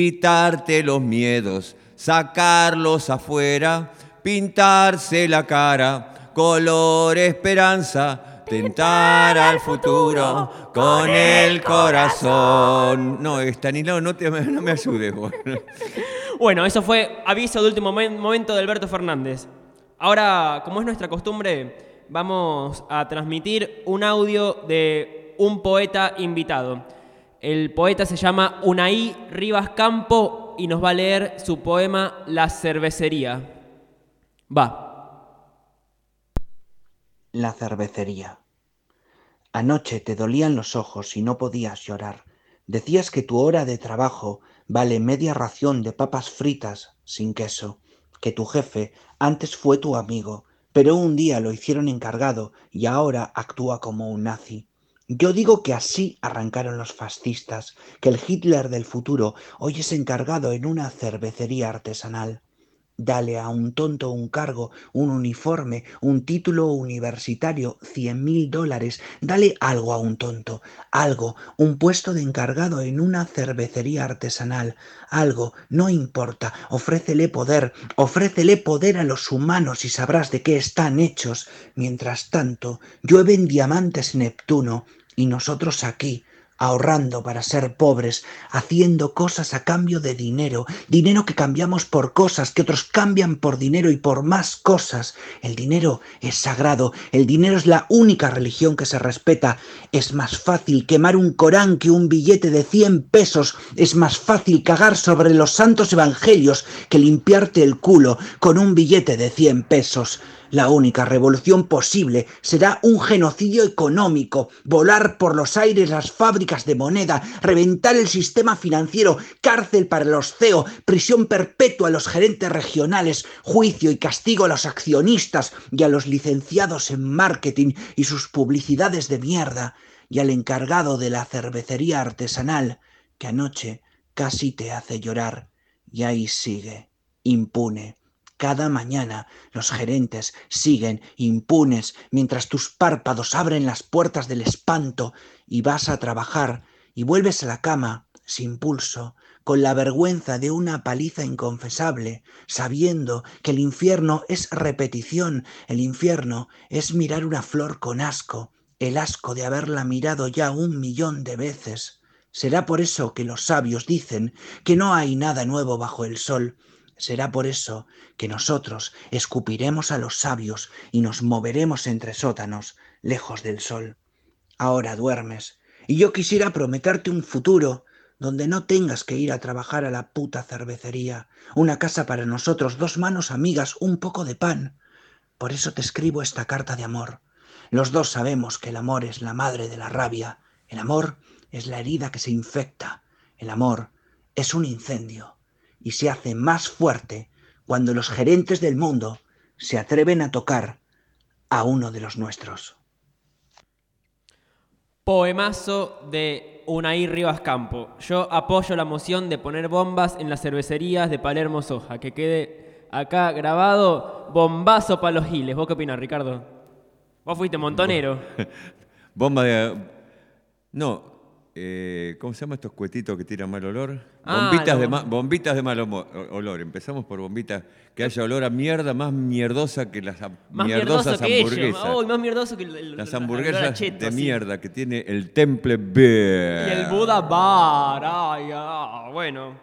quitarte 0.00 0.82
los 0.82 1.00
miedos, 1.00 1.74
sacarlos 1.94 3.08
afuera, 3.08 3.92
pintarse 4.22 5.26
la 5.26 5.46
cara, 5.46 6.30
color 6.34 7.16
esperanza, 7.16 8.42
tentar 8.44 9.38
al 9.38 9.58
futuro 9.58 10.70
con 10.74 11.08
el 11.08 11.62
corazón. 11.62 13.22
No, 13.22 13.40
Estanislao, 13.40 14.02
no, 14.02 14.14
te, 14.14 14.30
no 14.42 14.60
me 14.60 14.72
ayudes. 14.72 15.14
vos. 15.14 15.32
Bueno, 16.38 16.66
eso 16.66 16.82
fue 16.82 17.22
aviso 17.24 17.62
de 17.62 17.68
último 17.68 17.90
momen- 17.90 18.18
momento 18.18 18.52
de 18.54 18.60
Alberto 18.60 18.86
Fernández. 18.86 19.46
Ahora, 19.98 20.60
como 20.62 20.80
es 20.80 20.84
nuestra 20.84 21.08
costumbre, 21.08 22.04
vamos 22.10 22.84
a 22.90 23.08
transmitir 23.08 23.82
un 23.86 24.04
audio 24.04 24.58
de 24.68 25.34
un 25.38 25.62
poeta 25.62 26.12
invitado. 26.18 26.84
El 27.46 27.72
poeta 27.72 28.04
se 28.04 28.16
llama 28.16 28.60
Unai 28.64 29.14
Rivas 29.30 29.70
Campo 29.70 30.56
y 30.58 30.66
nos 30.66 30.82
va 30.82 30.90
a 30.90 30.94
leer 30.94 31.36
su 31.38 31.60
poema 31.60 32.24
La 32.26 32.50
cervecería. 32.50 33.62
Va. 34.50 35.54
La 37.30 37.52
cervecería. 37.52 38.40
Anoche 39.52 40.00
te 40.00 40.16
dolían 40.16 40.56
los 40.56 40.74
ojos 40.74 41.16
y 41.16 41.22
no 41.22 41.38
podías 41.38 41.82
llorar. 41.82 42.24
Decías 42.66 43.12
que 43.12 43.22
tu 43.22 43.38
hora 43.38 43.64
de 43.64 43.78
trabajo 43.78 44.40
vale 44.66 44.98
media 44.98 45.32
ración 45.32 45.82
de 45.82 45.92
papas 45.92 46.28
fritas 46.28 46.96
sin 47.04 47.32
queso, 47.32 47.78
que 48.20 48.32
tu 48.32 48.44
jefe 48.44 48.92
antes 49.20 49.56
fue 49.56 49.78
tu 49.78 49.94
amigo, 49.94 50.46
pero 50.72 50.96
un 50.96 51.14
día 51.14 51.38
lo 51.38 51.52
hicieron 51.52 51.86
encargado 51.86 52.52
y 52.72 52.86
ahora 52.86 53.30
actúa 53.36 53.78
como 53.78 54.10
un 54.10 54.24
nazi. 54.24 54.68
Yo 55.08 55.32
digo 55.32 55.62
que 55.64 55.72
así 55.72 56.16
arrancaron 56.22 56.78
los 56.78 56.92
fascistas, 56.92 57.74
que 58.00 58.08
el 58.08 58.20
Hitler 58.24 58.68
del 58.68 58.84
futuro 58.84 59.34
hoy 59.58 59.80
es 59.80 59.92
encargado 59.92 60.52
en 60.52 60.64
una 60.66 60.90
cervecería 60.90 61.70
artesanal. 61.70 62.42
Dale 62.98 63.38
a 63.38 63.50
un 63.50 63.74
tonto 63.74 64.10
un 64.10 64.28
cargo, 64.28 64.70
un 64.94 65.10
uniforme, 65.10 65.84
un 66.00 66.24
título 66.24 66.68
universitario, 66.72 67.76
cien 67.82 68.24
mil 68.24 68.50
dólares. 68.50 69.00
Dale 69.20 69.54
algo 69.60 69.92
a 69.92 69.98
un 69.98 70.16
tonto, 70.16 70.62
algo, 70.90 71.36
un 71.58 71.76
puesto 71.76 72.14
de 72.14 72.22
encargado 72.22 72.80
en 72.80 72.98
una 73.00 73.26
cervecería 73.26 74.04
artesanal. 74.04 74.76
Algo, 75.10 75.52
no 75.68 75.90
importa, 75.90 76.54
ofrécele 76.70 77.28
poder, 77.28 77.74
ofrécele 77.96 78.56
poder 78.56 78.96
a 78.96 79.04
los 79.04 79.30
humanos 79.30 79.84
y 79.84 79.90
sabrás 79.90 80.30
de 80.30 80.40
qué 80.42 80.56
están 80.56 80.98
hechos. 80.98 81.48
Mientras 81.74 82.30
tanto, 82.30 82.80
llueven 83.02 83.46
diamantes 83.46 84.14
en 84.14 84.20
Neptuno 84.20 84.86
y 85.16 85.26
nosotros 85.26 85.84
aquí, 85.84 86.24
ahorrando 86.58 87.22
para 87.22 87.42
ser 87.42 87.76
pobres, 87.76 88.24
haciendo 88.50 89.14
cosas 89.14 89.54
a 89.54 89.64
cambio 89.64 90.00
de 90.00 90.14
dinero, 90.14 90.66
dinero 90.88 91.26
que 91.26 91.34
cambiamos 91.34 91.84
por 91.84 92.12
cosas, 92.12 92.50
que 92.50 92.62
otros 92.62 92.84
cambian 92.84 93.36
por 93.36 93.58
dinero 93.58 93.90
y 93.90 93.96
por 93.96 94.22
más 94.22 94.56
cosas. 94.56 95.14
El 95.42 95.54
dinero 95.54 96.00
es 96.20 96.36
sagrado, 96.36 96.92
el 97.12 97.26
dinero 97.26 97.56
es 97.56 97.66
la 97.66 97.86
única 97.88 98.30
religión 98.30 98.76
que 98.76 98.86
se 98.86 98.98
respeta. 98.98 99.58
Es 99.92 100.12
más 100.12 100.38
fácil 100.38 100.86
quemar 100.86 101.16
un 101.16 101.32
Corán 101.32 101.78
que 101.78 101.90
un 101.90 102.08
billete 102.08 102.50
de 102.50 102.64
cien 102.64 103.02
pesos, 103.02 103.56
es 103.76 103.94
más 103.94 104.18
fácil 104.18 104.62
cagar 104.62 104.96
sobre 104.96 105.34
los 105.34 105.52
santos 105.52 105.92
evangelios 105.92 106.64
que 106.88 106.98
limpiarte 106.98 107.62
el 107.62 107.78
culo 107.78 108.18
con 108.38 108.58
un 108.58 108.74
billete 108.74 109.16
de 109.16 109.30
cien 109.30 109.62
pesos. 109.62 110.20
La 110.50 110.68
única 110.68 111.04
revolución 111.04 111.66
posible 111.66 112.26
será 112.40 112.78
un 112.82 113.00
genocidio 113.00 113.64
económico, 113.64 114.48
volar 114.64 115.18
por 115.18 115.34
los 115.34 115.56
aires 115.56 115.90
las 115.90 116.12
fábricas 116.12 116.64
de 116.64 116.76
moneda, 116.76 117.22
reventar 117.42 117.96
el 117.96 118.06
sistema 118.06 118.54
financiero, 118.54 119.18
cárcel 119.40 119.88
para 119.88 120.04
los 120.04 120.34
CEO, 120.34 120.64
prisión 120.84 121.26
perpetua 121.26 121.88
a 121.88 121.90
los 121.90 122.06
gerentes 122.06 122.50
regionales, 122.50 123.26
juicio 123.42 123.90
y 123.90 123.96
castigo 123.96 124.44
a 124.44 124.48
los 124.48 124.66
accionistas 124.66 125.52
y 125.72 125.82
a 125.82 125.88
los 125.88 126.06
licenciados 126.06 126.90
en 126.90 127.02
marketing 127.02 127.74
y 127.96 128.04
sus 128.04 128.28
publicidades 128.28 129.08
de 129.08 129.18
mierda, 129.18 129.74
y 130.08 130.20
al 130.20 130.30
encargado 130.30 130.96
de 130.96 131.10
la 131.10 131.24
cervecería 131.24 132.00
artesanal, 132.00 132.78
que 133.18 133.26
anoche 133.26 133.82
casi 134.14 134.52
te 134.52 134.70
hace 134.70 135.00
llorar, 135.00 135.50
y 135.90 136.04
ahí 136.04 136.28
sigue, 136.28 136.88
impune 137.24 137.96
cada 138.36 138.68
mañana 138.68 139.26
los 139.52 139.70
gerentes 139.70 140.34
siguen 140.48 141.00
impunes 141.16 141.94
mientras 142.10 142.48
tus 142.48 142.70
párpados 142.70 143.34
abren 143.34 143.66
las 143.66 143.82
puertas 143.82 144.28
del 144.28 144.42
espanto 144.42 145.12
y 145.46 145.62
vas 145.62 145.88
a 145.88 145.98
trabajar 145.98 146.64
y 146.94 147.04
vuelves 147.04 147.42
a 147.42 147.46
la 147.46 147.60
cama 147.60 148.06
sin 148.26 148.58
pulso, 148.58 149.14
con 149.44 149.62
la 149.62 149.72
vergüenza 149.72 150.38
de 150.38 150.50
una 150.50 150.82
paliza 150.82 151.24
inconfesable, 151.24 152.24
sabiendo 152.48 153.22
que 153.42 153.52
el 153.52 153.60
infierno 153.60 154.24
es 154.28 154.50
repetición, 154.50 155.46
el 155.68 155.80
infierno 155.80 156.48
es 156.68 156.92
mirar 156.92 157.24
una 157.24 157.42
flor 157.42 157.78
con 157.78 158.00
asco, 158.00 158.52
el 158.80 158.98
asco 158.98 159.34
de 159.34 159.46
haberla 159.46 159.84
mirado 159.84 160.26
ya 160.26 160.50
un 160.50 160.80
millón 160.80 161.22
de 161.22 161.36
veces. 161.36 162.00
Será 162.32 162.66
por 162.66 162.80
eso 162.80 163.14
que 163.14 163.24
los 163.24 163.46
sabios 163.46 163.86
dicen 163.86 164.34
que 164.64 164.76
no 164.76 164.92
hay 164.92 165.14
nada 165.16 165.44
nuevo 165.44 165.78
bajo 165.78 166.04
el 166.04 166.18
sol, 166.18 166.58
Será 166.98 167.30
por 167.30 167.46
eso 167.46 167.86
que 168.16 168.26
nosotros 168.26 168.94
escupiremos 169.10 169.90
a 169.90 169.98
los 169.98 170.18
sabios 170.18 170.70
y 170.92 171.02
nos 171.02 171.22
moveremos 171.22 171.86
entre 171.86 172.14
sótanos, 172.14 172.76
lejos 173.02 173.42
del 173.42 173.60
sol. 173.60 173.98
Ahora 174.56 174.96
duermes, 174.96 175.58
y 175.86 175.98
yo 175.98 176.14
quisiera 176.14 176.54
prometerte 176.54 177.10
un 177.10 177.22
futuro 177.22 177.84
donde 178.18 178.48
no 178.48 178.64
tengas 178.64 179.04
que 179.04 179.18
ir 179.18 179.30
a 179.30 179.40
trabajar 179.40 179.84
a 179.84 179.90
la 179.90 180.12
puta 180.12 180.42
cervecería, 180.42 181.28
una 181.54 181.78
casa 181.78 182.06
para 182.06 182.24
nosotros, 182.24 182.78
dos 182.78 182.96
manos 182.96 183.30
amigas, 183.30 183.76
un 183.78 183.98
poco 183.98 184.24
de 184.24 184.34
pan. 184.34 184.78
Por 185.36 185.52
eso 185.52 185.74
te 185.74 185.82
escribo 185.82 186.22
esta 186.22 186.46
carta 186.46 186.76
de 186.76 186.84
amor. 186.84 187.20
Los 187.70 187.92
dos 187.92 188.08
sabemos 188.08 188.58
que 188.58 188.70
el 188.70 188.76
amor 188.76 189.04
es 189.04 189.20
la 189.20 189.34
madre 189.34 189.68
de 189.68 189.76
la 189.76 189.90
rabia, 189.90 190.38
el 190.66 190.78
amor 190.78 191.18
es 191.50 191.66
la 191.66 191.78
herida 191.78 192.10
que 192.10 192.18
se 192.18 192.30
infecta, 192.30 193.02
el 193.36 193.50
amor 193.50 193.90
es 194.34 194.54
un 194.54 194.64
incendio 194.64 195.35
y 195.86 195.92
se 195.92 196.10
hace 196.10 196.34
más 196.34 196.68
fuerte 196.68 197.30
cuando 197.64 197.94
los 197.94 198.10
gerentes 198.10 198.60
del 198.60 198.74
mundo 198.74 199.20
se 199.56 199.78
atreven 199.78 200.20
a 200.20 200.32
tocar 200.32 200.80
a 201.48 201.62
uno 201.62 201.92
de 201.92 202.00
los 202.00 202.16
nuestros. 202.16 202.76
Poemazo 205.04 206.00
de 206.10 206.64
Unai 206.66 207.06
Rivas 207.06 207.40
Campo. 207.40 207.90
Yo 208.00 208.26
apoyo 208.32 208.74
la 208.74 208.84
moción 208.84 209.28
de 209.28 209.38
poner 209.38 209.68
bombas 209.68 210.16
en 210.18 210.28
las 210.28 210.42
cervecerías 210.42 211.08
de 211.08 211.20
Palermo 211.20 211.62
Soja. 211.62 212.00
Que 212.00 212.10
quede 212.10 212.88
acá 212.90 213.30
grabado 213.30 214.28
bombazo 214.32 215.00
para 215.00 215.20
los 215.20 215.26
giles. 215.26 215.54
¿Vos 215.54 215.68
qué 215.68 215.74
opinas, 215.74 216.00
Ricardo? 216.00 216.42
Vos 217.24 217.38
fuiste 217.38 217.58
montonero. 217.58 218.18
Bomba 219.14 219.44
de. 219.44 219.76
No. 220.72 221.15
Eh, 221.58 222.16
¿Cómo 222.20 222.34
se 222.34 222.40
llama 222.42 222.56
estos 222.56 222.72
cuetitos 222.72 223.16
que 223.16 223.24
tiran 223.24 223.48
mal 223.48 223.64
olor? 223.64 223.98
Ah, 224.24 224.50
bombitas, 224.50 224.74
no. 224.74 224.80
de 224.82 224.88
ma- 224.88 225.02
bombitas 225.04 225.54
de 225.56 225.62
mal 225.62 225.80
olor. 225.80 226.60
Empezamos 226.60 227.06
por 227.06 227.18
bombitas 227.18 227.62
que 227.94 228.04
haya 228.04 228.22
olor 228.24 228.44
a 228.44 228.50
mierda 228.50 228.92
más 228.92 229.10
mierdosa 229.10 229.90
que 229.90 230.02
las 230.02 230.20
Más 230.50 230.66
mierdosas 230.66 231.18
que 231.18 231.38
hamburguesas. 231.40 231.94
Uy, 231.96 232.04
más 232.04 232.18
mierdoso 232.18 232.56
que 232.58 232.64
el, 232.64 232.76
el- 232.76 232.96
las 232.98 233.10
la- 233.10 233.18
la- 233.18 233.24
hamburguesas 233.24 233.72
cheto, 233.72 234.04
de 234.04 234.10
mierda 234.10 234.60
que 234.60 234.68
tiene 234.68 234.98
el 235.08 235.30
Temple 235.30 235.78
Beer. 235.78 236.68
Y 236.68 236.72
el 236.82 236.86
Buda 236.90 237.22
Bar. 237.22 238.02
Ay, 238.04 238.50
ah, 238.52 239.08
bueno. 239.10 239.54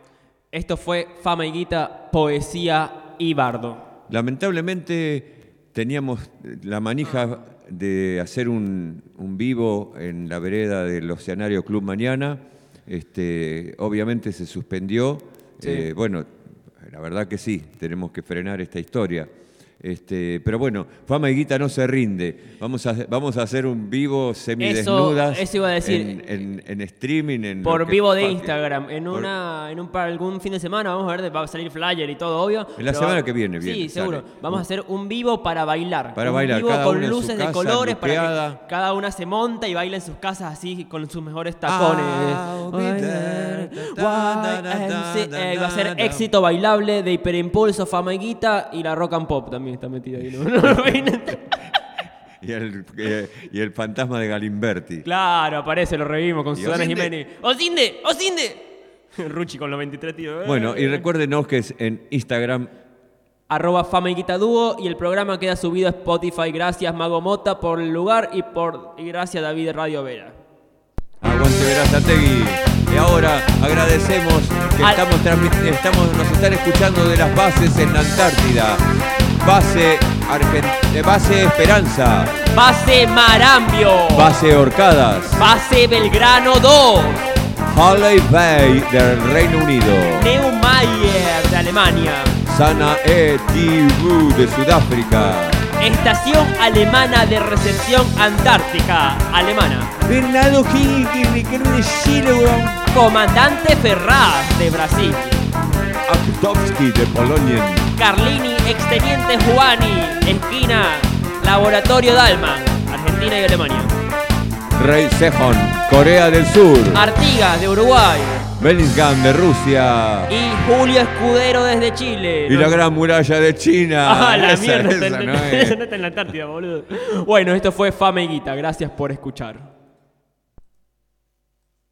Esto 0.52 0.78
fue 0.78 1.08
Fama 1.22 1.46
y 1.46 1.52
Guita, 1.52 2.10
Poesía 2.12 3.14
y 3.20 3.36
Bardo. 3.36 4.06
Lamentablemente 4.10 5.70
teníamos 5.74 6.30
la 6.64 6.80
manija 6.80 7.46
de 7.78 8.20
hacer 8.20 8.50
un, 8.50 9.04
un 9.18 9.38
vivo 9.38 9.94
en 9.98 10.30
la 10.30 10.40
vereda 10.40 10.84
del 10.84 11.10
Oceanario 11.10 11.64
Club 11.64 11.84
mañana. 11.84 12.40
Este, 12.86 13.76
obviamente 13.78 14.32
se 14.32 14.46
suspendió. 14.46 15.18
Eh, 15.62 15.94
bueno, 15.96 16.26
la 16.92 17.00
verdad 17.00 17.28
que 17.28 17.38
sí, 17.38 17.64
tenemos 17.80 18.12
que 18.12 18.22
frenar 18.22 18.62
esta 18.62 18.80
historia. 18.80 19.28
Este, 19.84 20.40
pero 20.46 20.58
bueno, 20.58 20.88
Fama 21.06 21.30
y 21.30 21.36
Guita 21.36 21.60
no 21.60 21.68
se 21.68 21.86
rinde. 21.86 22.56
Vamos 22.58 22.86
a, 22.88 22.96
vamos 23.10 23.36
a 23.36 23.42
hacer 23.44 23.66
un 23.66 23.90
vivo 23.90 24.34
semidesnudas. 24.34 25.38
eso 25.38 25.58
iba 25.58 25.68
a 25.68 25.72
decir. 25.72 26.00
En, 26.00 26.24
en- 26.26 26.64
en 26.66 26.82
streaming. 26.82 27.44
En 27.44 27.64
Por 27.64 27.86
vivo 27.86 28.14
de 28.14 28.32
Instagram. 28.32 28.90
En 28.90 29.04
por- 29.04 29.20
una, 29.20 29.68
en 29.70 29.82
un 29.82 29.90
para 29.90 30.06
algún 30.06 30.40
fin 30.40 30.54
de 30.54 30.60
semana, 30.62 30.96
vamos 30.96 31.12
a 31.12 31.18
ver, 31.18 31.36
va 31.36 31.44
a 31.44 31.48
salir 31.48 31.70
flyer 31.70 32.10
y 32.10 32.16
todo, 32.16 32.42
obvio. 32.42 32.66
En 32.78 32.86
la 32.86 32.94
semana 32.94 33.24
que 33.24 33.34
viene, 33.34 33.60
Sí, 33.62 33.74
viene, 33.74 33.90
seguro. 33.90 34.20
sale. 34.22 34.34
Vamos 34.42 34.60
a 34.60 34.62
hacer 34.62 34.86
un 34.88 35.10
vivo 35.10 35.44
para 35.44 35.66
bailar. 35.66 36.14
Para 36.14 36.30
un 36.30 36.36
bailar, 36.36 36.58
vivo 36.60 36.70
cada 36.70 36.86
con 36.86 37.10
luces 37.10 37.38
de 37.38 37.52
colores 37.52 37.98
para 37.98 38.14
que 38.62 38.68
cada 38.70 38.94
una 38.94 39.12
se 39.12 39.26
monta 39.26 39.68
y 39.68 39.74
baila 39.74 39.98
en 39.98 40.02
sus 40.02 40.16
casas 40.16 40.54
así 40.54 40.86
con 40.86 41.10
sus 41.10 41.22
mejores 41.22 41.58
tacones. 41.60 42.06
Be 42.72 43.02
there. 43.02 43.63
YMCA. 43.74 45.62
Va 45.62 45.68
a 45.68 45.72
ser 45.72 45.96
éxito 45.98 46.42
bailable 46.42 47.04
de 47.04 47.14
hiperimpulso, 47.14 47.86
fama 47.86 48.14
y 48.14 48.18
guita 48.18 48.70
y 48.74 48.84
la 48.84 48.96
rock 48.96 49.14
and 49.14 49.28
pop 49.28 49.50
también 49.52 49.76
está 49.76 49.90
metida 49.90 50.18
ahí. 50.20 50.32
¿no? 50.32 50.44
Y 52.46 52.52
el, 52.52 52.86
eh, 52.98 53.30
y 53.54 53.62
el 53.62 53.72
fantasma 53.72 54.20
de 54.20 54.28
Galimberti. 54.28 55.02
claro, 55.04 55.60
aparece, 55.60 55.98
lo 55.98 56.04
revivimos 56.04 56.44
con 56.44 56.60
¿Y 56.60 56.64
Susana? 56.64 56.86
Jiménez. 56.86 57.26
¡Osinde! 57.42 58.02
¡Osinde! 58.04 58.84
Ruchi 59.30 59.58
con 59.58 59.72
los 59.72 59.78
23 59.78 60.14
tíos. 60.14 60.46
Bueno, 60.46 60.76
y 60.78 60.86
recuérdenos 60.88 61.48
que 61.48 61.60
es 61.60 61.74
en 61.78 62.06
Instagram. 62.10 62.68
arroba 63.48 63.86
Fama 63.86 64.12
y 64.12 64.16
Guita 64.16 64.38
Dúo 64.38 64.76
y 64.78 64.88
el 64.88 64.98
programa 64.98 65.40
queda 65.40 65.56
subido 65.56 65.88
a 65.88 65.92
Spotify. 65.92 66.52
Gracias 66.52 66.94
Mago 66.94 67.22
Mota 67.22 67.62
por 67.62 67.80
el 67.80 67.92
lugar 67.92 68.32
y 68.34 68.44
por 68.44 68.96
y 68.98 69.06
gracias 69.06 69.42
David 69.42 69.72
Radio 69.72 70.04
Vera. 70.04 70.34
Aguante 71.22 71.64
Verazategui. 71.64 72.44
Agradecemos 73.94 74.42
que 74.76 74.84
Al- 74.84 74.96
estamos, 75.72 76.08
nos 76.18 76.32
están 76.32 76.52
escuchando 76.54 77.06
de 77.08 77.16
las 77.16 77.36
bases 77.36 77.78
en 77.78 77.94
la 77.94 78.00
Antártida. 78.00 78.76
Base 79.46 80.00
Argentina. 80.32 80.74
de 80.92 81.02
base 81.04 81.44
Esperanza, 81.44 82.26
Base 82.56 83.06
Marambio. 83.06 84.08
base 84.18 84.56
Orcadas, 84.56 85.22
Base 85.40 85.86
Belgrano 85.86 86.58
2. 86.60 87.02
Harley 87.78 88.20
Bay 88.32 88.84
del 88.92 89.22
Reino 89.32 89.60
Unido, 89.60 89.94
Neumayer 90.24 91.50
de 91.52 91.58
Alemania. 91.58 92.14
Sana 92.58 92.96
E 93.06 93.38
de 94.36 94.48
Sudáfrica, 94.56 95.34
Estación 95.84 96.48
Alemana 96.60 97.28
de 97.28 97.40
Recepción 97.40 98.08
Antártica. 98.20 99.16
Alemana. 99.32 99.82
Bernardo 100.10 100.64
y 101.14 101.24
Ricardo 101.26 101.70
de 101.72 101.84
Chile, 102.04 102.48
Comandante 102.94 103.76
Ferraz 103.78 104.58
de 104.60 104.70
Brasil. 104.70 105.14
Aktowski 106.10 106.92
de 106.92 107.06
Polonia, 107.08 107.64
Carlini, 107.98 108.54
Exteniente 108.70 109.38
Juani, 109.46 110.04
esquina 110.28 110.84
Laboratorio 111.44 112.14
Dalman, 112.14 112.62
Argentina 112.92 113.40
y 113.40 113.44
Alemania. 113.46 113.82
Rey 114.86 115.08
Sejong, 115.18 115.56
Corea 115.90 116.30
del 116.30 116.46
Sur, 116.48 116.78
Artigas 116.96 117.62
de 117.62 117.70
Uruguay 117.70 118.20
Bellingham 118.62 119.22
de 119.24 119.34
Rusia 119.34 120.28
y 120.30 120.52
Julio 120.68 121.02
Escudero 121.02 121.64
desde 121.64 121.94
Chile. 121.94 122.48
y 122.50 122.54
la 122.56 122.70
gran 122.70 122.94
muralla 122.94 123.40
de 123.40 123.56
China. 123.56 124.08
Ah, 124.30 124.38
la 124.38 124.54
Esa- 124.54 124.62
mierda, 124.62 124.90
esa 124.90 125.06
está, 125.08 125.20
en- 125.20 125.26
no 125.26 125.34
es. 125.34 125.78
no 125.78 125.84
está 125.84 125.96
en 125.96 126.02
la 126.02 126.08
Antártida, 126.10 126.46
boludo. 126.46 126.84
Bueno, 127.26 127.54
esto 127.54 127.72
fue 127.72 127.92
Fama 127.92 128.22
y 128.22 128.28
Guita. 128.28 128.56
Gracias 128.56 128.90
por 128.92 129.12
escuchar. 129.12 129.74